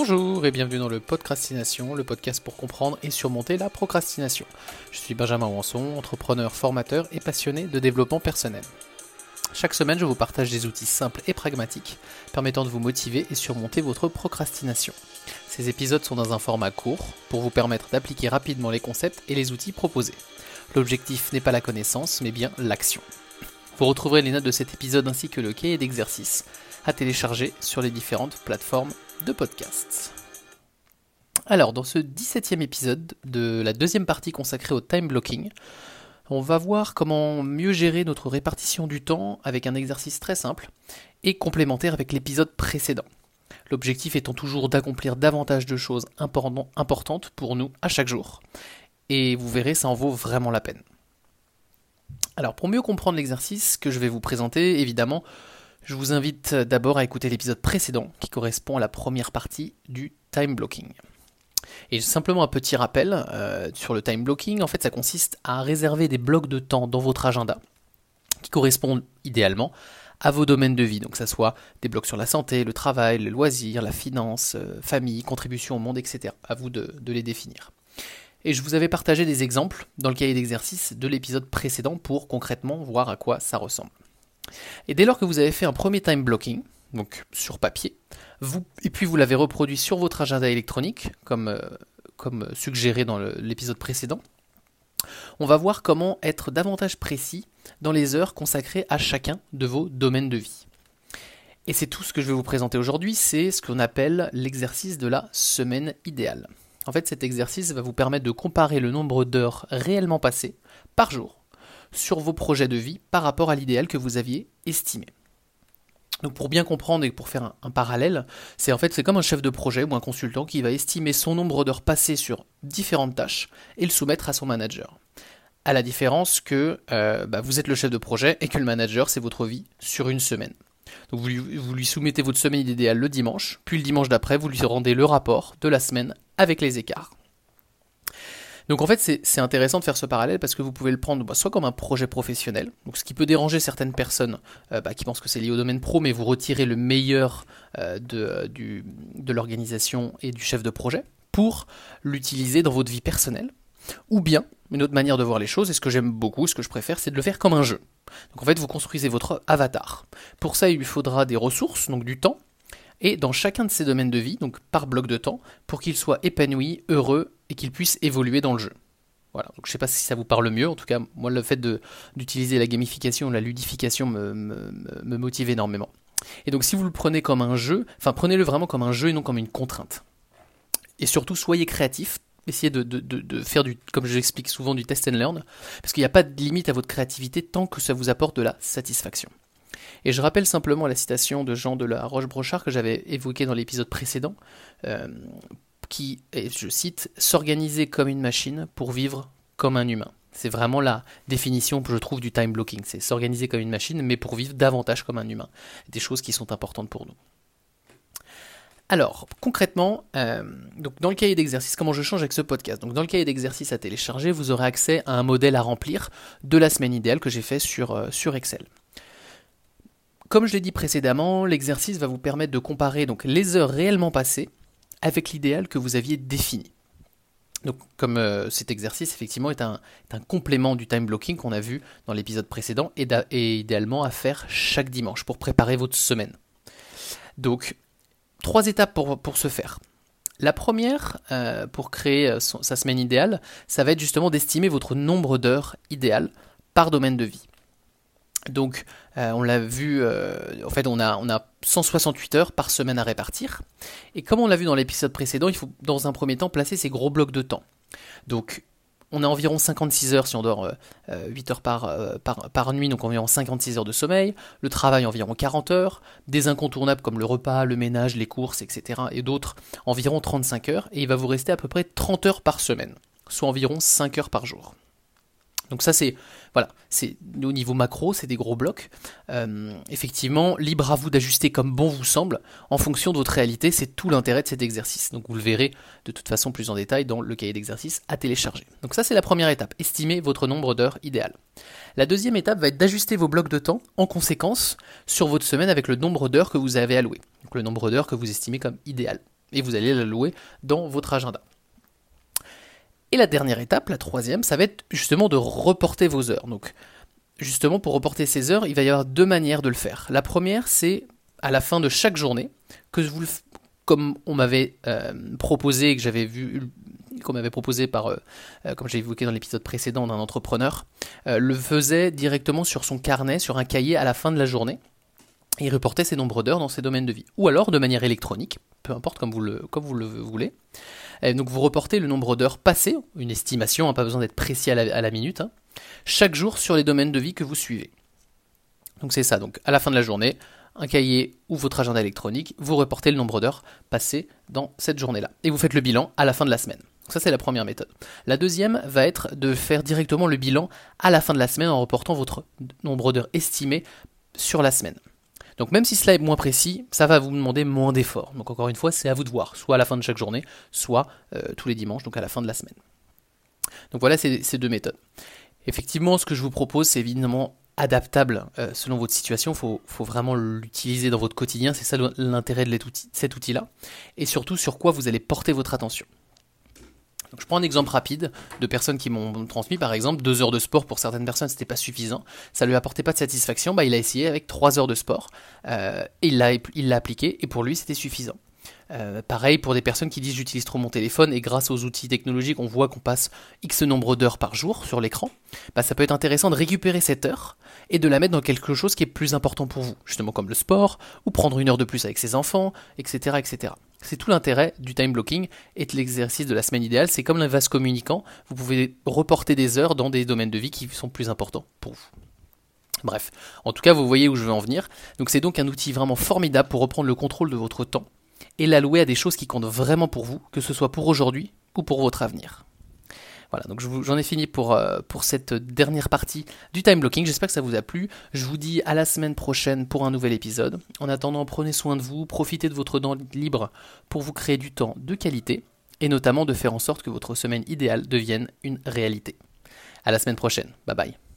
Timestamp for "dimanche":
133.08-133.60, 133.84-134.08, 234.90-235.24